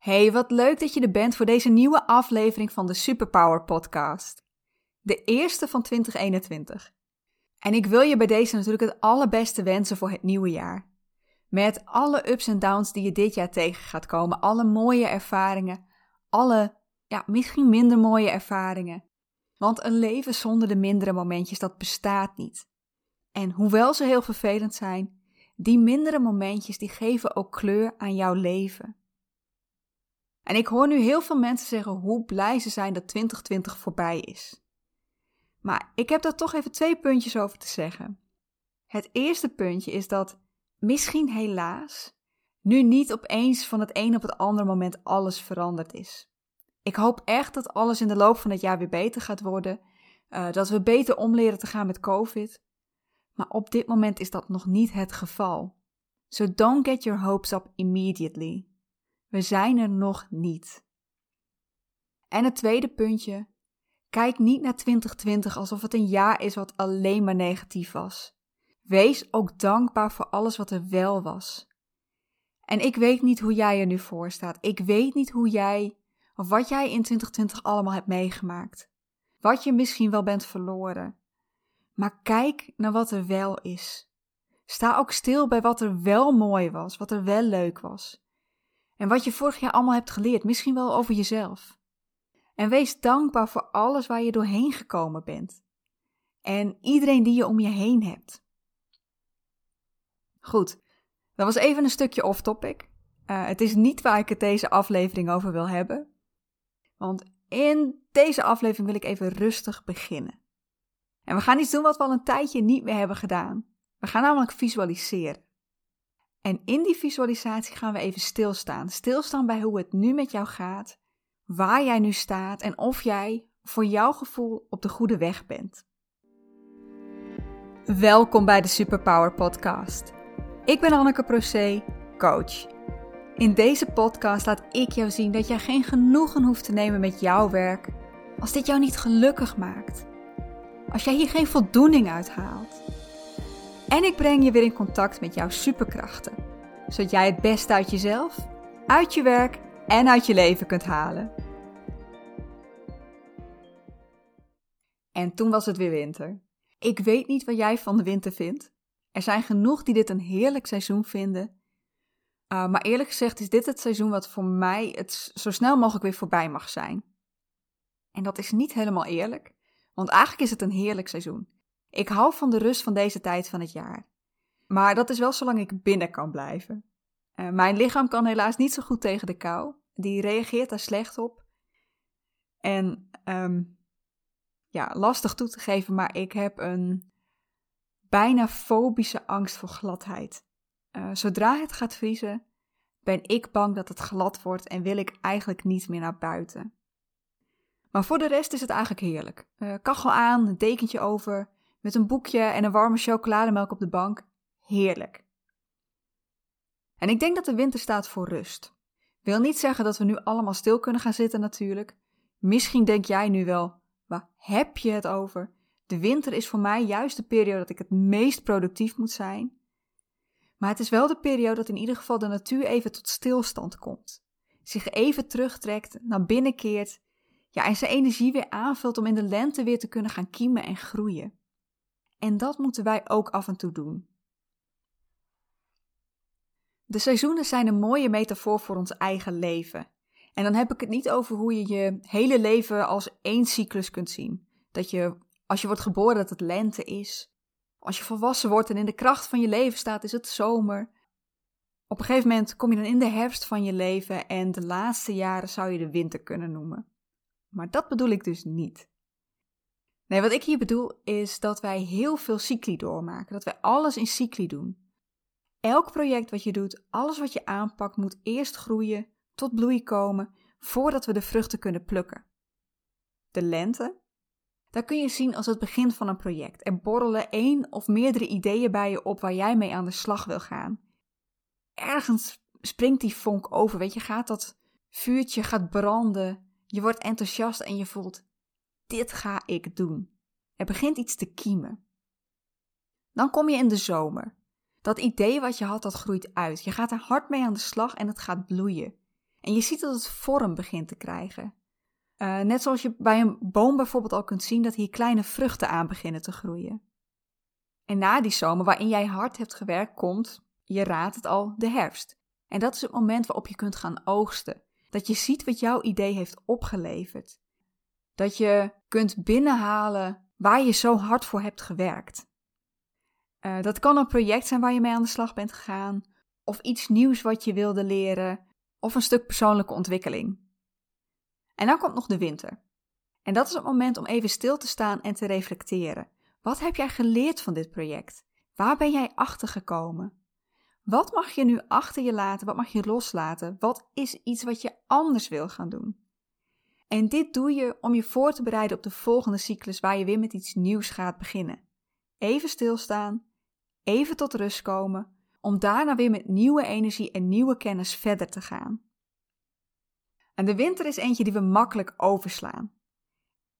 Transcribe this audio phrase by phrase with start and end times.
[0.00, 4.44] Hey, wat leuk dat je er bent voor deze nieuwe aflevering van de Superpower Podcast.
[5.00, 6.92] De eerste van 2021.
[7.58, 10.88] En ik wil je bij deze natuurlijk het allerbeste wensen voor het nieuwe jaar.
[11.48, 15.86] Met alle ups en downs die je dit jaar tegen gaat komen, alle mooie ervaringen,
[16.28, 16.76] alle,
[17.06, 19.04] ja, misschien minder mooie ervaringen.
[19.56, 22.68] Want een leven zonder de mindere momentjes, dat bestaat niet.
[23.32, 25.20] En hoewel ze heel vervelend zijn,
[25.56, 28.94] die mindere momentjes, die geven ook kleur aan jouw leven.
[30.50, 34.20] En ik hoor nu heel veel mensen zeggen hoe blij ze zijn dat 2020 voorbij
[34.20, 34.62] is.
[35.60, 38.20] Maar ik heb daar toch even twee puntjes over te zeggen.
[38.86, 40.38] Het eerste puntje is dat
[40.78, 42.18] misschien helaas
[42.60, 46.30] nu niet opeens van het een op het andere moment alles veranderd is.
[46.82, 49.80] Ik hoop echt dat alles in de loop van het jaar weer beter gaat worden,
[50.30, 52.62] uh, dat we beter omleren te gaan met COVID.
[53.34, 55.76] Maar op dit moment is dat nog niet het geval.
[56.28, 58.69] So don't get your hopes up immediately.
[59.30, 60.84] We zijn er nog niet.
[62.28, 63.48] En het tweede puntje.
[64.08, 68.38] Kijk niet naar 2020 alsof het een jaar is wat alleen maar negatief was.
[68.82, 71.68] Wees ook dankbaar voor alles wat er wel was.
[72.64, 74.58] En ik weet niet hoe jij er nu voor staat.
[74.60, 75.96] Ik weet niet hoe jij
[76.34, 78.90] of wat jij in 2020 allemaal hebt meegemaakt.
[79.40, 81.18] Wat je misschien wel bent verloren.
[81.94, 84.10] Maar kijk naar wat er wel is.
[84.64, 88.19] Sta ook stil bij wat er wel mooi was, wat er wel leuk was.
[89.00, 91.78] En wat je vorig jaar allemaal hebt geleerd, misschien wel over jezelf.
[92.54, 95.62] En wees dankbaar voor alles waar je doorheen gekomen bent.
[96.40, 98.44] En iedereen die je om je heen hebt.
[100.40, 100.80] Goed,
[101.34, 102.88] dat was even een stukje off-topic.
[103.26, 106.14] Uh, het is niet waar ik het deze aflevering over wil hebben.
[106.96, 110.40] Want in deze aflevering wil ik even rustig beginnen.
[111.24, 113.66] En we gaan iets doen wat we al een tijdje niet meer hebben gedaan.
[113.98, 115.44] We gaan namelijk visualiseren.
[116.40, 118.88] En in die visualisatie gaan we even stilstaan.
[118.88, 120.98] Stilstaan bij hoe het nu met jou gaat,
[121.44, 125.84] waar jij nu staat en of jij voor jouw gevoel op de goede weg bent.
[127.84, 130.12] Welkom bij de Superpower Podcast.
[130.64, 131.84] Ik ben Anneke Procé,
[132.18, 132.66] coach.
[133.34, 137.20] In deze podcast laat ik jou zien dat jij geen genoegen hoeft te nemen met
[137.20, 137.88] jouw werk
[138.38, 140.06] als dit jou niet gelukkig maakt.
[140.92, 142.82] Als jij hier geen voldoening uit haalt
[143.90, 146.34] en ik breng je weer in contact met jouw superkrachten,
[146.88, 148.36] zodat jij het beste uit jezelf,
[148.86, 151.32] uit je werk en uit je leven kunt halen.
[155.12, 156.40] En toen was het weer winter.
[156.78, 158.72] Ik weet niet wat jij van de winter vindt.
[159.10, 161.62] Er zijn genoeg die dit een heerlijk seizoen vinden.
[162.52, 166.04] Uh, maar eerlijk gezegd is dit het seizoen wat voor mij het zo snel mogelijk
[166.04, 167.04] weer voorbij mag zijn.
[168.10, 169.52] En dat is niet helemaal eerlijk,
[169.94, 171.59] want eigenlijk is het een heerlijk seizoen.
[171.90, 174.06] Ik hou van de rust van deze tijd van het jaar.
[174.66, 176.84] Maar dat is wel zolang ik binnen kan blijven.
[177.34, 179.74] Uh, mijn lichaam kan helaas niet zo goed tegen de kou.
[179.94, 181.44] Die reageert daar slecht op.
[182.58, 183.78] En um,
[184.68, 187.12] ja, lastig toe te geven, maar ik heb een
[188.00, 190.44] bijna fobische angst voor gladheid.
[190.92, 192.44] Uh, zodra het gaat vriezen,
[193.00, 196.74] ben ik bang dat het glad wordt en wil ik eigenlijk niet meer naar buiten.
[197.90, 199.48] Maar voor de rest is het eigenlijk heerlijk.
[199.58, 201.48] Uh, kachel aan, dekentje over,
[201.80, 204.22] met een boekje en een warme chocolademelk op de bank.
[204.60, 205.24] Heerlijk.
[206.96, 208.74] En ik denk dat de winter staat voor rust.
[209.20, 211.96] Wil niet zeggen dat we nu allemaal stil kunnen gaan zitten natuurlijk.
[212.38, 213.74] Misschien denk jij nu wel,
[214.06, 215.52] waar heb je het over?
[215.86, 219.58] De winter is voor mij juist de periode dat ik het meest productief moet zijn.
[220.56, 223.78] Maar het is wel de periode dat in ieder geval de natuur even tot stilstand
[223.78, 224.22] komt.
[224.62, 227.00] Zich even terugtrekt, naar binnen keert.
[227.50, 230.62] Ja, en zijn energie weer aanvult om in de lente weer te kunnen gaan kiemen
[230.64, 231.39] en groeien.
[232.20, 234.08] En dat moeten wij ook af en toe doen.
[236.84, 239.88] De seizoenen zijn een mooie metafoor voor ons eigen leven.
[240.34, 243.90] En dan heb ik het niet over hoe je je hele leven als één cyclus
[243.90, 244.46] kunt zien.
[244.70, 245.16] Dat je,
[245.46, 247.32] als je wordt geboren, dat het lente is.
[247.78, 250.90] Als je volwassen wordt en in de kracht van je leven staat, is het zomer.
[251.86, 254.66] Op een gegeven moment kom je dan in de herfst van je leven en de
[254.66, 256.86] laatste jaren zou je de winter kunnen noemen.
[257.48, 258.89] Maar dat bedoel ik dus niet.
[260.10, 263.32] Nee, wat ik hier bedoel is dat wij heel veel cycli doormaken.
[263.32, 264.90] Dat wij alles in cycli doen.
[265.60, 270.34] Elk project wat je doet, alles wat je aanpakt, moet eerst groeien, tot bloei komen,
[270.58, 272.24] voordat we de vruchten kunnen plukken.
[273.30, 274.00] De lente,
[274.70, 276.66] daar kun je zien als het begin van een project.
[276.66, 280.24] Er borrelen één of meerdere ideeën bij je op waar jij mee aan de slag
[280.24, 280.80] wil gaan.
[281.74, 284.58] Ergens springt die vonk over, weet je, gaat dat
[284.88, 286.52] vuurtje gaat branden.
[286.66, 288.28] Je wordt enthousiast en je voelt:
[288.90, 290.10] dit ga ik doen.
[290.56, 291.84] Er begint iets te kiemen.
[293.12, 294.34] Dan kom je in de zomer.
[294.80, 296.64] Dat idee wat je had, dat groeit uit.
[296.64, 298.94] Je gaat er hard mee aan de slag en het gaat bloeien.
[299.40, 301.54] En je ziet dat het vorm begint te krijgen.
[302.16, 305.68] Uh, net zoals je bij een boom bijvoorbeeld al kunt zien dat hier kleine vruchten
[305.68, 306.82] aan beginnen te groeien.
[307.84, 311.68] En na die zomer waarin jij hard hebt gewerkt, komt, je raadt het al, de
[311.68, 312.18] herfst.
[312.48, 314.62] En dat is het moment waarop je kunt gaan oogsten.
[314.90, 317.40] Dat je ziet wat jouw idee heeft opgeleverd.
[318.20, 322.26] Dat je kunt binnenhalen waar je zo hard voor hebt gewerkt.
[323.40, 326.02] Uh, dat kan een project zijn waar je mee aan de slag bent gegaan,
[326.44, 328.46] of iets nieuws wat je wilde leren,
[328.78, 330.38] of een stuk persoonlijke ontwikkeling.
[331.54, 332.62] En dan komt nog de winter.
[333.22, 336.08] En dat is het moment om even stil te staan en te reflecteren.
[336.42, 338.24] Wat heb jij geleerd van dit project?
[338.54, 340.12] Waar ben jij achter gekomen?
[340.82, 342.46] Wat mag je nu achter je laten?
[342.46, 343.56] Wat mag je loslaten?
[343.58, 345.99] Wat is iets wat je anders wil gaan doen?
[346.90, 350.04] En dit doe je om je voor te bereiden op de volgende cyclus waar je
[350.04, 351.60] weer met iets nieuws gaat beginnen.
[352.18, 353.24] Even stilstaan,
[353.82, 358.40] even tot rust komen, om daarna weer met nieuwe energie en nieuwe kennis verder te
[358.40, 358.82] gaan.
[360.34, 362.72] En de winter is eentje die we makkelijk overslaan.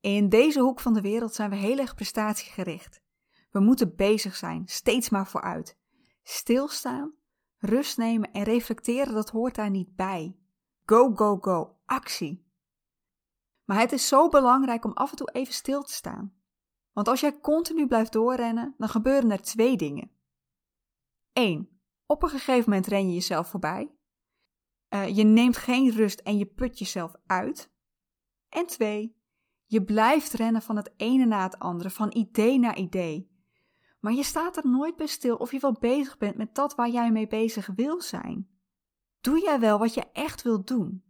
[0.00, 3.02] In deze hoek van de wereld zijn we heel erg prestatiegericht.
[3.50, 5.78] We moeten bezig zijn, steeds maar vooruit.
[6.22, 7.14] Stilstaan,
[7.58, 10.36] rust nemen en reflecteren, dat hoort daar niet bij.
[10.84, 12.48] Go, go, go, actie.
[13.70, 16.32] Maar het is zo belangrijk om af en toe even stil te staan.
[16.92, 20.10] Want als jij continu blijft doorrennen, dan gebeuren er twee dingen.
[21.32, 21.80] 1.
[22.06, 23.92] Op een gegeven moment ren je jezelf voorbij.
[24.88, 27.70] Uh, je neemt geen rust en je put jezelf uit.
[28.48, 29.16] En 2.
[29.66, 33.30] Je blijft rennen van het ene na het andere, van idee naar idee.
[34.00, 36.90] Maar je staat er nooit bij stil of je wel bezig bent met dat waar
[36.90, 38.48] jij mee bezig wil zijn.
[39.20, 41.04] Doe jij wel wat je echt wilt doen?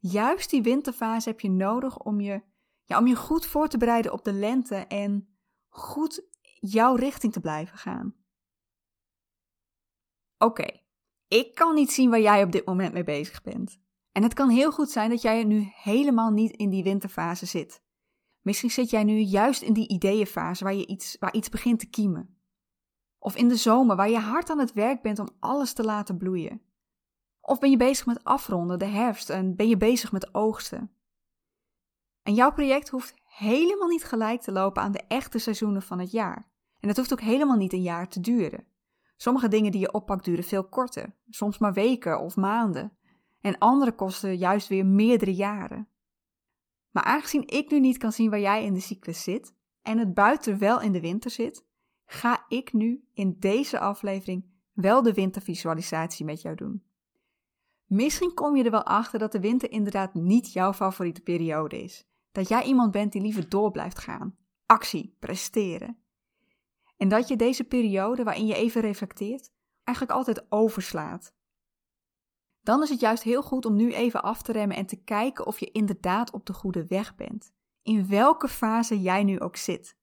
[0.00, 2.42] Juist die winterfase heb je nodig om je,
[2.86, 5.38] om je goed voor te bereiden op de lente en
[5.68, 6.26] goed
[6.60, 8.14] jouw richting te blijven gaan.
[10.38, 10.80] Oké,
[11.28, 13.78] ik kan niet zien waar jij op dit moment mee bezig bent.
[14.12, 17.82] En het kan heel goed zijn dat jij nu helemaal niet in die winterfase zit.
[18.40, 21.90] Misschien zit jij nu juist in die ideeënfase waar, je iets, waar iets begint te
[21.90, 22.38] kiemen.
[23.18, 26.16] Of in de zomer waar je hard aan het werk bent om alles te laten
[26.16, 26.62] bloeien.
[27.40, 30.90] Of ben je bezig met afronden, de herfst, en ben je bezig met oogsten.
[32.22, 36.10] En jouw project hoeft helemaal niet gelijk te lopen aan de echte seizoenen van het
[36.10, 36.48] jaar.
[36.80, 38.64] En het hoeft ook helemaal niet een jaar te duren.
[39.16, 42.92] Sommige dingen die je oppakt duren veel korter, soms maar weken of maanden.
[43.40, 45.88] En andere kosten juist weer meerdere jaren.
[46.90, 50.14] Maar aangezien ik nu niet kan zien waar jij in de cyclus zit en het
[50.14, 51.64] buiten wel in de winter zit,
[52.04, 56.82] ga ik nu in deze aflevering wel de wintervisualisatie met jou doen.
[57.90, 62.04] Misschien kom je er wel achter dat de winter inderdaad niet jouw favoriete periode is.
[62.32, 64.36] Dat jij iemand bent die liever door blijft gaan.
[64.66, 65.98] Actie, presteren.
[66.96, 69.50] En dat je deze periode waarin je even reflecteert,
[69.84, 71.34] eigenlijk altijd overslaat.
[72.60, 75.46] Dan is het juist heel goed om nu even af te remmen en te kijken
[75.46, 77.52] of je inderdaad op de goede weg bent.
[77.82, 79.96] In welke fase jij nu ook zit.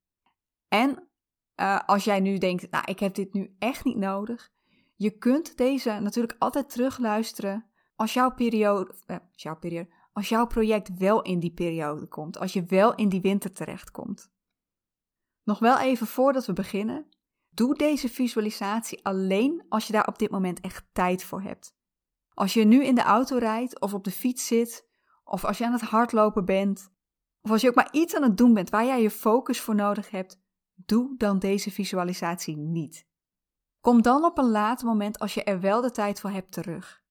[0.68, 1.08] En
[1.56, 4.50] uh, als jij nu denkt, nou ik heb dit nu echt niet nodig.
[4.96, 10.46] Je kunt deze natuurlijk altijd terugluisteren als jouw periode, eh, als jouw periode, als jouw
[10.46, 12.38] project wel in die periode komt.
[12.38, 14.30] Als je wel in die winter terechtkomt.
[15.42, 17.08] Nog wel even voordat we beginnen.
[17.48, 21.76] Doe deze visualisatie alleen als je daar op dit moment echt tijd voor hebt.
[22.34, 24.88] Als je nu in de auto rijdt of op de fiets zit,
[25.24, 26.92] of als je aan het hardlopen bent,
[27.40, 29.74] of als je ook maar iets aan het doen bent waar jij je focus voor
[29.74, 30.40] nodig hebt,
[30.74, 33.06] doe dan deze visualisatie niet.
[33.80, 37.06] Kom dan op een later moment als je er wel de tijd voor hebt terug.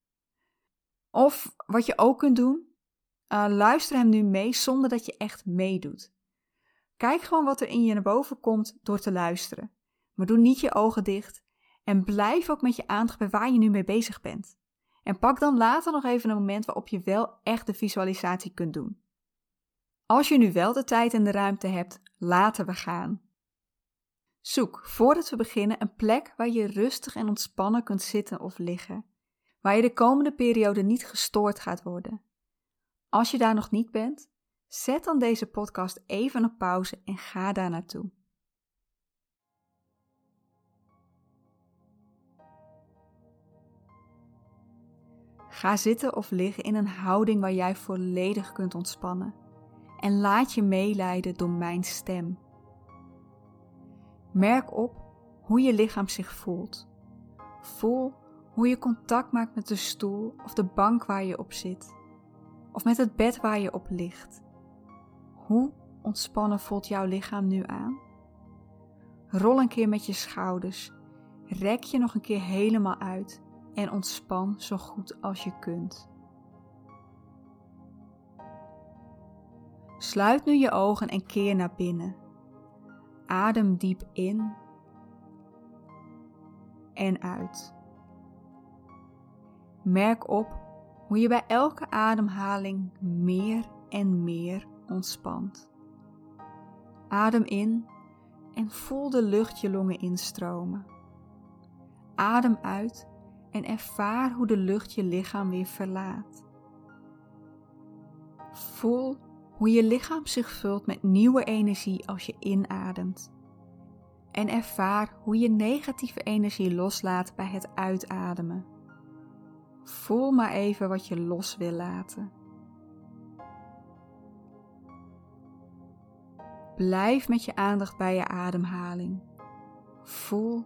[1.17, 2.67] Of wat je ook kunt doen,
[3.33, 6.13] uh, luister hem nu mee zonder dat je echt meedoet.
[6.97, 9.71] Kijk gewoon wat er in je naar boven komt door te luisteren.
[10.13, 11.43] Maar doe niet je ogen dicht
[11.83, 14.57] en blijf ook met je aandacht bij waar je nu mee bezig bent.
[15.03, 18.73] En pak dan later nog even een moment waarop je wel echt de visualisatie kunt
[18.73, 19.01] doen.
[20.05, 23.21] Als je nu wel de tijd en de ruimte hebt, laten we gaan.
[24.41, 29.05] Zoek voordat we beginnen een plek waar je rustig en ontspannen kunt zitten of liggen,
[29.67, 32.21] waar je de komende periode niet gestoord gaat worden.
[33.09, 34.29] Als je daar nog niet bent,
[34.67, 38.11] Zet dan deze podcast even op pauze en ga daar naartoe.
[45.49, 49.33] Ga zitten of liggen in een houding waar jij volledig kunt ontspannen
[49.99, 52.39] en laat je meeleiden door mijn stem.
[54.33, 55.01] Merk op
[55.41, 56.87] hoe je lichaam zich voelt.
[57.61, 58.13] Voel
[58.57, 61.95] hoe je contact maakt met de stoel of de bank waar je op zit.
[62.71, 64.41] Of met het bed waar je op ligt.
[65.33, 65.71] Hoe
[66.01, 67.99] ontspannen voelt jouw lichaam nu aan?
[69.27, 70.91] Rol een keer met je schouders.
[71.45, 73.41] Rek je nog een keer helemaal uit
[73.73, 76.09] en ontspan zo goed als je kunt.
[79.97, 82.15] Sluit nu je ogen en keer naar binnen.
[83.25, 84.53] Adem diep in
[86.93, 87.75] en uit.
[89.87, 90.47] Merk op
[91.07, 95.71] hoe je bij elke ademhaling meer en meer ontspant.
[97.07, 97.85] Adem in
[98.53, 100.85] en voel de lucht je longen instromen.
[102.15, 103.07] Adem uit
[103.51, 106.43] en ervaar hoe de lucht je lichaam weer verlaat.
[108.51, 109.17] Voel
[109.51, 113.31] hoe je lichaam zich vult met nieuwe energie als je inademt.
[114.31, 118.76] En ervaar hoe je negatieve energie loslaat bij het uitademen.
[119.89, 122.31] Voel maar even wat je los wil laten.
[126.75, 129.21] Blijf met je aandacht bij je ademhaling.
[130.03, 130.65] Voel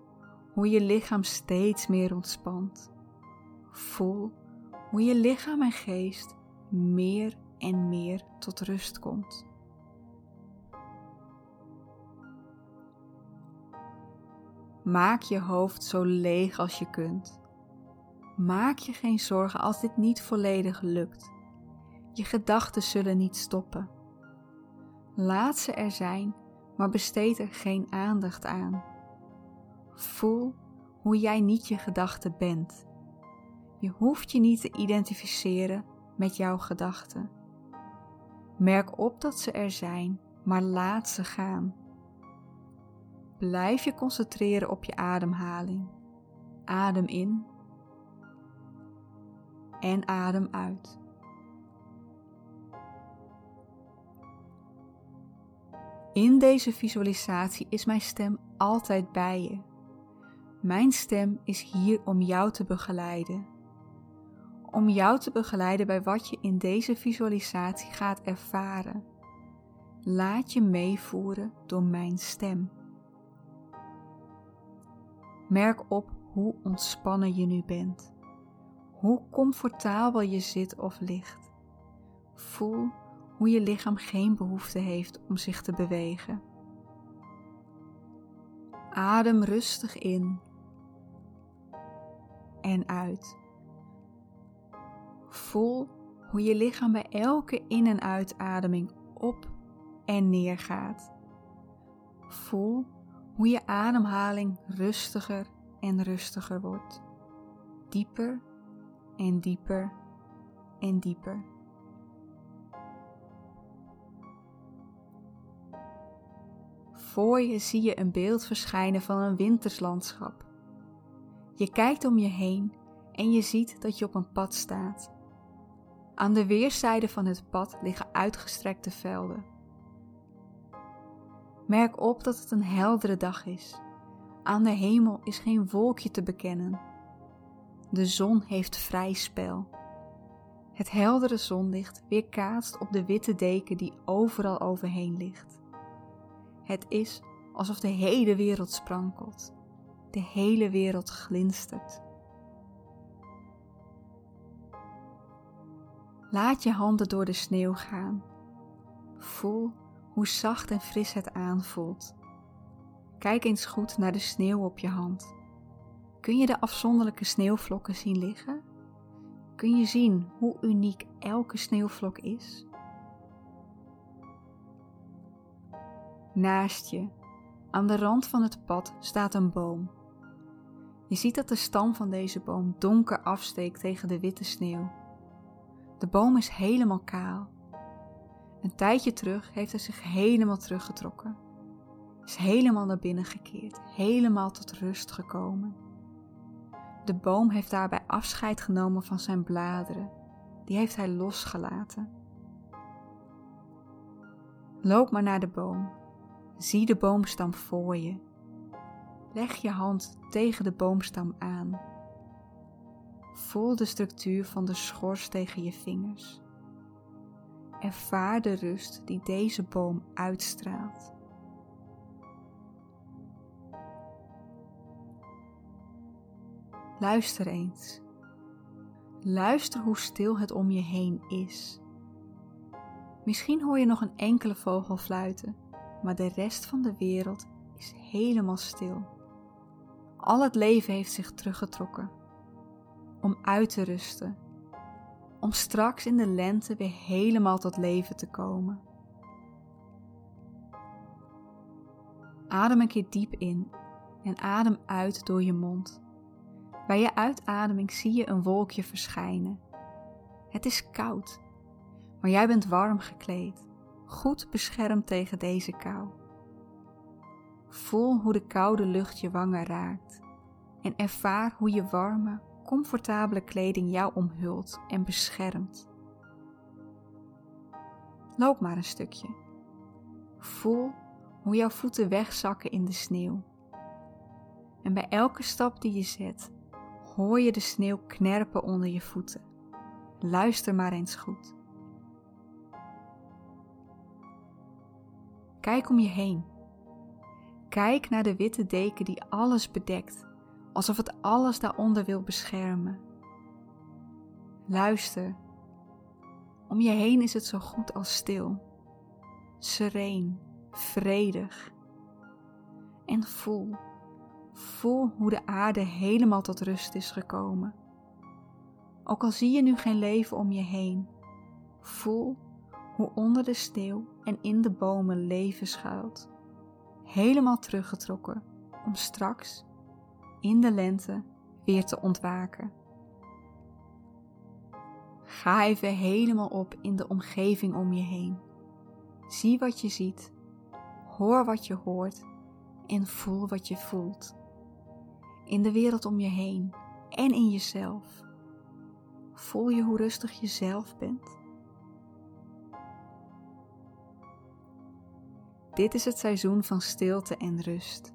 [0.53, 2.91] hoe je lichaam steeds meer ontspant.
[3.69, 4.31] Voel
[4.89, 6.35] hoe je lichaam en geest
[6.69, 9.45] meer en meer tot rust komt.
[14.83, 17.40] Maak je hoofd zo leeg als je kunt.
[18.45, 21.31] Maak je geen zorgen als dit niet volledig lukt.
[22.13, 23.89] Je gedachten zullen niet stoppen.
[25.15, 26.35] Laat ze er zijn,
[26.77, 28.83] maar besteed er geen aandacht aan.
[29.89, 30.55] Voel
[31.01, 32.85] hoe jij niet je gedachten bent.
[33.79, 35.85] Je hoeft je niet te identificeren
[36.17, 37.29] met jouw gedachten.
[38.57, 41.75] Merk op dat ze er zijn, maar laat ze gaan.
[43.37, 45.87] Blijf je concentreren op je ademhaling.
[46.65, 47.45] Adem in
[49.81, 50.99] en adem uit.
[56.13, 59.59] In deze visualisatie is mijn stem altijd bij je.
[60.61, 63.45] Mijn stem is hier om jou te begeleiden.
[64.71, 69.03] Om jou te begeleiden bij wat je in deze visualisatie gaat ervaren.
[70.01, 72.69] Laat je meevoeren door mijn stem.
[75.49, 78.13] Merk op hoe ontspannen je nu bent.
[79.01, 81.51] Hoe comfortabel je zit of ligt.
[82.33, 82.89] Voel
[83.37, 86.41] hoe je lichaam geen behoefte heeft om zich te bewegen.
[88.89, 90.39] Adem rustig in
[92.61, 93.37] en uit.
[95.29, 95.87] Voel
[96.29, 99.49] hoe je lichaam bij elke in- en uitademing op
[100.05, 101.11] en neer gaat.
[102.27, 102.85] Voel
[103.35, 105.47] hoe je ademhaling rustiger
[105.79, 107.01] en rustiger wordt.
[107.89, 108.41] Dieper
[109.21, 109.91] en dieper
[110.79, 111.43] en dieper.
[116.93, 120.45] Voor je zie je een beeld verschijnen van een winterslandschap.
[121.55, 122.73] Je kijkt om je heen
[123.11, 125.11] en je ziet dat je op een pad staat.
[126.15, 129.45] Aan de weerszijden van het pad liggen uitgestrekte velden.
[131.67, 133.79] Merk op dat het een heldere dag is.
[134.43, 136.90] Aan de hemel is geen wolkje te bekennen.
[137.91, 139.67] De zon heeft vrij spel.
[140.73, 145.59] Het heldere zonlicht weerkaatst op de witte deken die overal overheen ligt.
[146.63, 147.21] Het is
[147.53, 149.53] alsof de hele wereld sprankelt.
[150.11, 152.01] De hele wereld glinstert.
[156.29, 158.23] Laat je handen door de sneeuw gaan.
[159.17, 159.71] Voel
[160.13, 162.15] hoe zacht en fris het aanvoelt.
[163.17, 165.39] Kijk eens goed naar de sneeuw op je hand.
[166.21, 168.61] Kun je de afzonderlijke sneeuwvlokken zien liggen?
[169.55, 172.65] Kun je zien hoe uniek elke sneeuwvlok is?
[176.33, 177.07] Naast je,
[177.71, 179.89] aan de rand van het pad, staat een boom.
[181.07, 184.91] Je ziet dat de stam van deze boom donker afsteekt tegen de witte sneeuw.
[185.97, 187.49] De boom is helemaal kaal.
[188.61, 191.37] Een tijdje terug heeft hij zich helemaal teruggetrokken.
[192.25, 195.75] Is helemaal naar binnen gekeerd, helemaal tot rust gekomen.
[197.05, 200.09] De boom heeft daarbij afscheid genomen van zijn bladeren.
[200.65, 202.09] Die heeft hij losgelaten.
[204.81, 205.89] Loop maar naar de boom.
[206.57, 208.19] Zie de boomstam voor je.
[209.33, 211.79] Leg je hand tegen de boomstam aan.
[213.33, 216.41] Voel de structuur van de schors tegen je vingers.
[217.79, 221.13] Ervaar de rust die deze boom uitstraalt.
[227.01, 228.01] Luister eens.
[229.21, 231.79] Luister hoe stil het om je heen is.
[233.25, 235.55] Misschien hoor je nog een enkele vogel fluiten,
[236.03, 239.05] maar de rest van de wereld is helemaal stil.
[240.17, 242.11] Al het leven heeft zich teruggetrokken
[243.21, 244.37] om uit te rusten,
[245.39, 248.79] om straks in de lente weer helemaal tot leven te komen.
[252.47, 253.71] Adem een keer diep in
[254.23, 256.01] en adem uit door je mond.
[256.91, 259.59] Bij je uitademing zie je een wolkje verschijnen.
[260.49, 261.39] Het is koud,
[262.21, 263.65] maar jij bent warm gekleed,
[264.05, 266.07] goed beschermd tegen deze kou.
[267.67, 270.21] Voel hoe de koude lucht je wangen raakt
[270.81, 275.89] en ervaar hoe je warme, comfortabele kleding jou omhult en beschermt.
[278.37, 279.27] Loop maar een stukje.
[280.37, 280.91] Voel
[281.41, 283.43] hoe jouw voeten wegzakken in de sneeuw.
[284.83, 286.51] En bij elke stap die je zet,
[287.21, 289.41] hoor je de sneeuw knerpen onder je voeten.
[290.19, 291.55] Luister maar eens goed.
[295.59, 296.45] Kijk om je heen.
[297.69, 300.25] Kijk naar de witte deken die alles bedekt,
[300.73, 302.99] alsof het alles daaronder wil beschermen.
[304.65, 305.35] Luister.
[306.67, 308.61] Om je heen is het zo goed als stil,
[309.59, 310.39] sereen,
[310.71, 311.71] vredig.
[313.05, 313.75] En voel,
[314.53, 317.73] voel hoe de aarde helemaal tot rust is gekomen.
[319.03, 321.07] Ook al zie je nu geen leven om je heen,
[321.79, 322.37] voel
[322.95, 326.29] hoe onder de sneeuw en in de bomen leven schuilt.
[327.03, 328.43] Helemaal teruggetrokken
[328.85, 329.65] om straks,
[330.39, 331.23] in de lente,
[331.65, 332.71] weer te ontwaken.
[335.23, 338.37] Ga even helemaal op in de omgeving om je heen.
[339.27, 340.33] Zie wat je ziet,
[341.05, 342.25] hoor wat je hoort
[342.87, 344.39] en voel wat je voelt.
[345.51, 346.73] In de wereld om je heen
[347.09, 348.23] en in jezelf.
[349.33, 351.39] Voel je hoe rustig je zelf bent?
[355.73, 358.13] Dit is het seizoen van stilte en rust.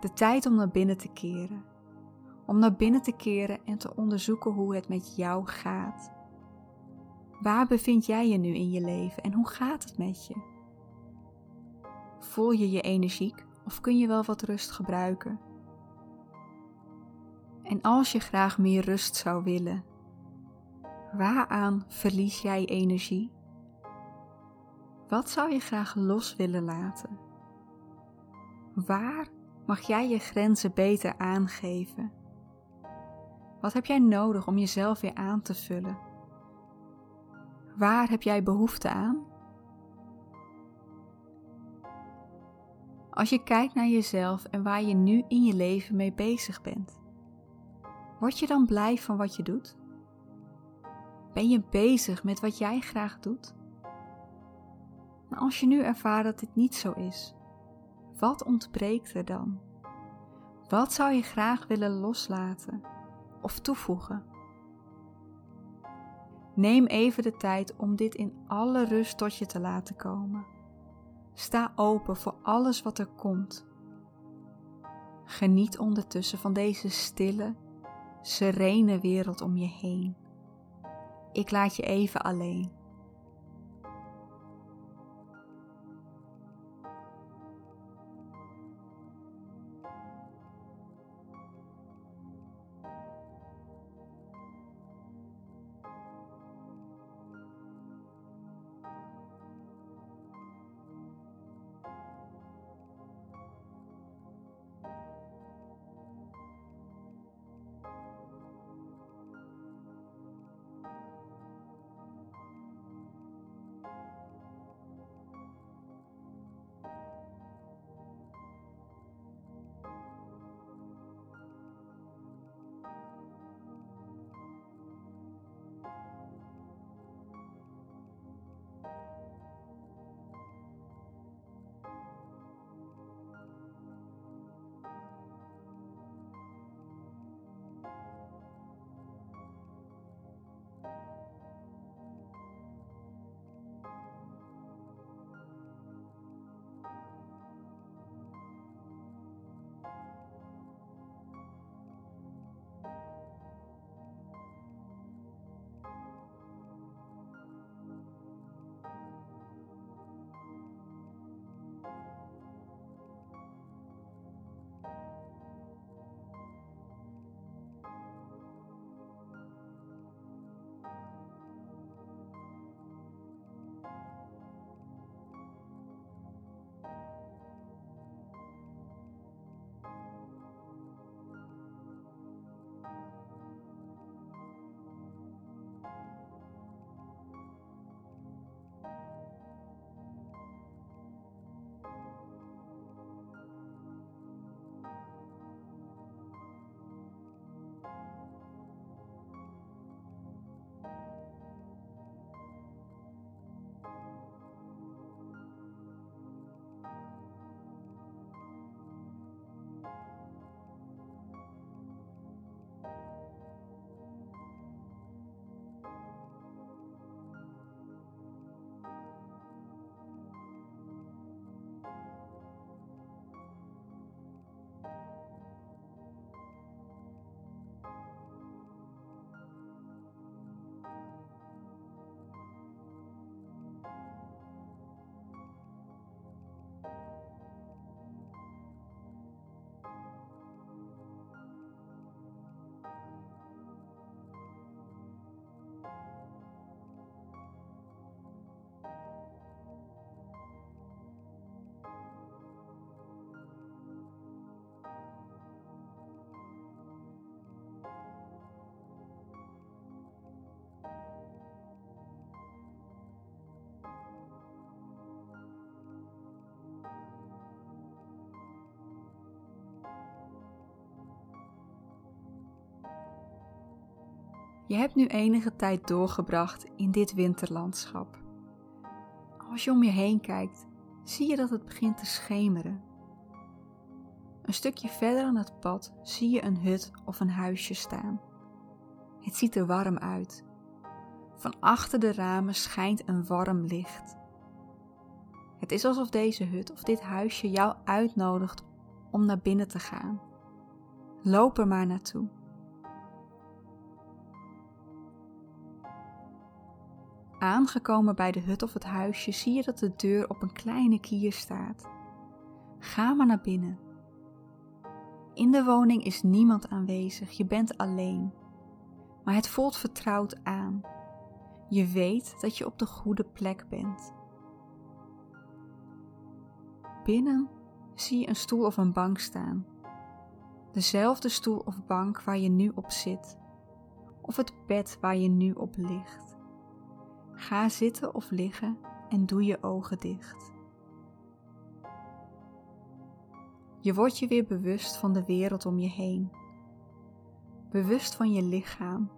[0.00, 1.64] De tijd om naar binnen te keren.
[2.46, 6.12] Om naar binnen te keren en te onderzoeken hoe het met jou gaat.
[7.40, 10.34] Waar bevind jij je nu in je leven en hoe gaat het met je?
[12.18, 15.50] Voel je je energiek of kun je wel wat rust gebruiken?
[17.72, 19.84] En als je graag meer rust zou willen,
[21.12, 23.32] waaraan verlies jij energie?
[25.08, 27.18] Wat zou je graag los willen laten?
[28.74, 29.26] Waar
[29.66, 32.12] mag jij je grenzen beter aangeven?
[33.60, 35.98] Wat heb jij nodig om jezelf weer aan te vullen?
[37.76, 39.26] Waar heb jij behoefte aan?
[43.10, 47.00] Als je kijkt naar jezelf en waar je nu in je leven mee bezig bent,
[48.22, 49.76] word je dan blij van wat je doet?
[51.32, 53.54] Ben je bezig met wat jij graag doet?
[55.28, 57.34] Maar als je nu ervaart dat dit niet zo is,
[58.18, 59.60] wat ontbreekt er dan?
[60.68, 62.82] Wat zou je graag willen loslaten
[63.40, 64.24] of toevoegen?
[66.54, 70.44] Neem even de tijd om dit in alle rust tot je te laten komen.
[71.34, 73.66] Sta open voor alles wat er komt.
[75.24, 77.54] Geniet ondertussen van deze stille,
[78.22, 80.16] serene wereld om je heen.
[81.32, 82.81] Ik laat je even alleen.
[274.72, 278.18] Je hebt nu enige tijd doorgebracht in dit winterlandschap.
[279.50, 280.66] Als je om je heen kijkt,
[281.04, 282.82] zie je dat het begint te schemeren.
[284.42, 288.20] Een stukje verder aan het pad zie je een hut of een huisje staan.
[289.20, 290.44] Het ziet er warm uit.
[291.34, 294.16] Van achter de ramen schijnt een warm licht.
[295.58, 298.64] Het is alsof deze hut of dit huisje jou uitnodigt
[299.10, 300.20] om naar binnen te gaan.
[301.22, 302.28] Loop er maar naartoe.
[307.42, 311.00] Aangekomen bij de hut of het huisje zie je dat de deur op een kleine
[311.00, 311.88] kier staat.
[312.78, 313.78] Ga maar naar binnen.
[315.34, 318.32] In de woning is niemand aanwezig, je bent alleen.
[319.24, 320.80] Maar het voelt vertrouwd aan.
[321.68, 324.12] Je weet dat je op de goede plek bent.
[327.04, 327.48] Binnen
[327.94, 329.66] zie je een stoel of een bank staan.
[330.72, 333.38] Dezelfde stoel of bank waar je nu op zit,
[334.20, 336.31] of het bed waar je nu op ligt.
[337.34, 340.52] Ga zitten of liggen en doe je ogen dicht.
[343.80, 346.30] Je wordt je weer bewust van de wereld om je heen.
[347.70, 349.10] Bewust van je lichaam.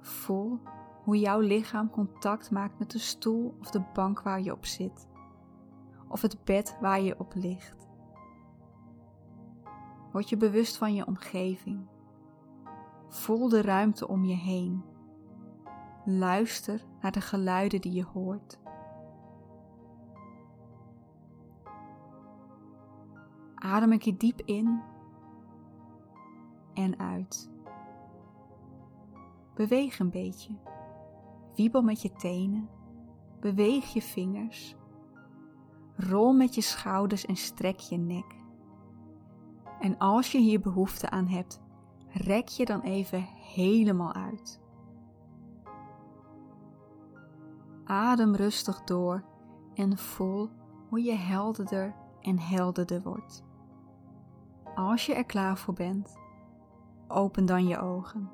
[0.00, 0.60] Voel
[1.04, 5.08] hoe jouw lichaam contact maakt met de stoel of de bank waar je op zit,
[6.08, 7.88] of het bed waar je op ligt.
[10.12, 11.86] Word je bewust van je omgeving.
[13.08, 14.82] Voel de ruimte om je heen.
[16.06, 18.60] Luister naar de geluiden die je hoort.
[23.54, 24.82] Adem een keer diep in
[26.74, 27.50] en uit.
[29.54, 30.54] Beweeg een beetje.
[31.54, 32.68] Wiebel met je tenen.
[33.40, 34.76] Beweeg je vingers.
[35.96, 38.36] Rol met je schouders en strek je nek.
[39.80, 41.62] En als je hier behoefte aan hebt,
[42.08, 43.22] rek je dan even
[43.54, 44.63] helemaal uit.
[47.94, 49.24] Adem rustig door
[49.74, 50.50] en voel
[50.88, 53.44] hoe je helderder en helderder wordt.
[54.74, 56.18] Als je er klaar voor bent,
[57.08, 58.30] open dan je ogen.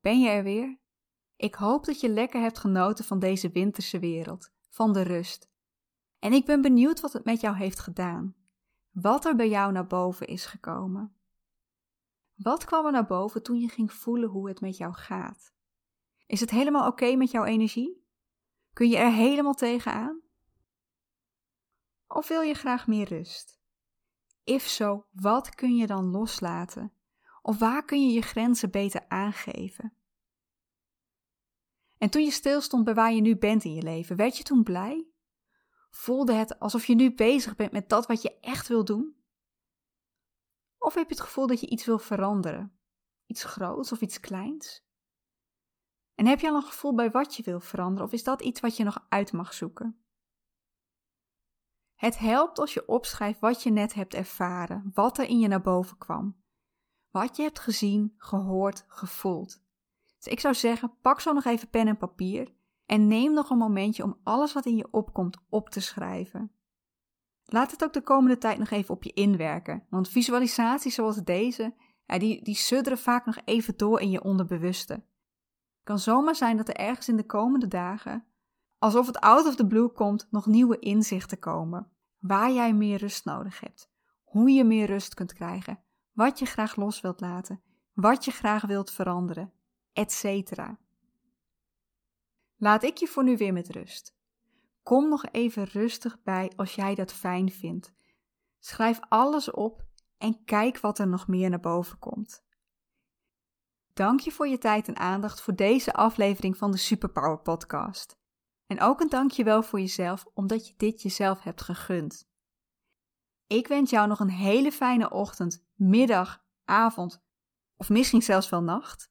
[0.00, 0.78] Ben je er weer?
[1.38, 5.50] Ik hoop dat je lekker hebt genoten van deze winterse wereld, van de rust.
[6.18, 8.34] En ik ben benieuwd wat het met jou heeft gedaan.
[8.90, 11.16] Wat er bij jou naar boven is gekomen.
[12.34, 15.52] Wat kwam er naar boven toen je ging voelen hoe het met jou gaat?
[16.26, 18.06] Is het helemaal oké met jouw energie?
[18.72, 20.20] Kun je er helemaal tegenaan?
[22.06, 23.60] Of wil je graag meer rust?
[24.44, 26.92] If zo, wat kun je dan loslaten?
[27.42, 29.97] Of waar kun je je grenzen beter aangeven?
[31.98, 34.62] En toen je stilstond bij waar je nu bent in je leven, werd je toen
[34.62, 35.08] blij?
[35.90, 39.16] Voelde het alsof je nu bezig bent met dat wat je echt wil doen?
[40.78, 42.78] Of heb je het gevoel dat je iets wil veranderen?
[43.26, 44.86] Iets groots of iets kleins?
[46.14, 48.60] En heb je al een gevoel bij wat je wil veranderen, of is dat iets
[48.60, 50.02] wat je nog uit mag zoeken?
[51.94, 55.60] Het helpt als je opschrijft wat je net hebt ervaren, wat er in je naar
[55.60, 56.42] boven kwam.
[57.10, 59.62] Wat je hebt gezien, gehoord, gevoeld.
[60.18, 63.58] Dus ik zou zeggen, pak zo nog even pen en papier en neem nog een
[63.58, 66.52] momentje om alles wat in je opkomt op te schrijven.
[67.44, 71.74] Laat het ook de komende tijd nog even op je inwerken, want visualisaties zoals deze,
[72.04, 74.92] ja, die, die sudderen vaak nog even door in je onderbewuste.
[74.92, 78.26] Het kan zomaar zijn dat er ergens in de komende dagen,
[78.78, 81.90] alsof het out of the blue komt, nog nieuwe inzichten komen.
[82.18, 83.90] Waar jij meer rust nodig hebt,
[84.22, 85.80] hoe je meer rust kunt krijgen,
[86.12, 89.52] wat je graag los wilt laten, wat je graag wilt veranderen,
[89.98, 90.52] etc.
[92.56, 94.16] Laat ik je voor nu weer met rust.
[94.82, 97.92] Kom nog even rustig bij als jij dat fijn vindt.
[98.58, 99.84] Schrijf alles op
[100.18, 102.46] en kijk wat er nog meer naar boven komt.
[103.92, 108.18] Dank je voor je tijd en aandacht voor deze aflevering van de Superpower Podcast.
[108.66, 112.28] En ook een dankjewel voor jezelf omdat je dit jezelf hebt gegund.
[113.46, 117.22] Ik wens jou nog een hele fijne ochtend, middag, avond
[117.76, 119.10] of misschien zelfs wel nacht.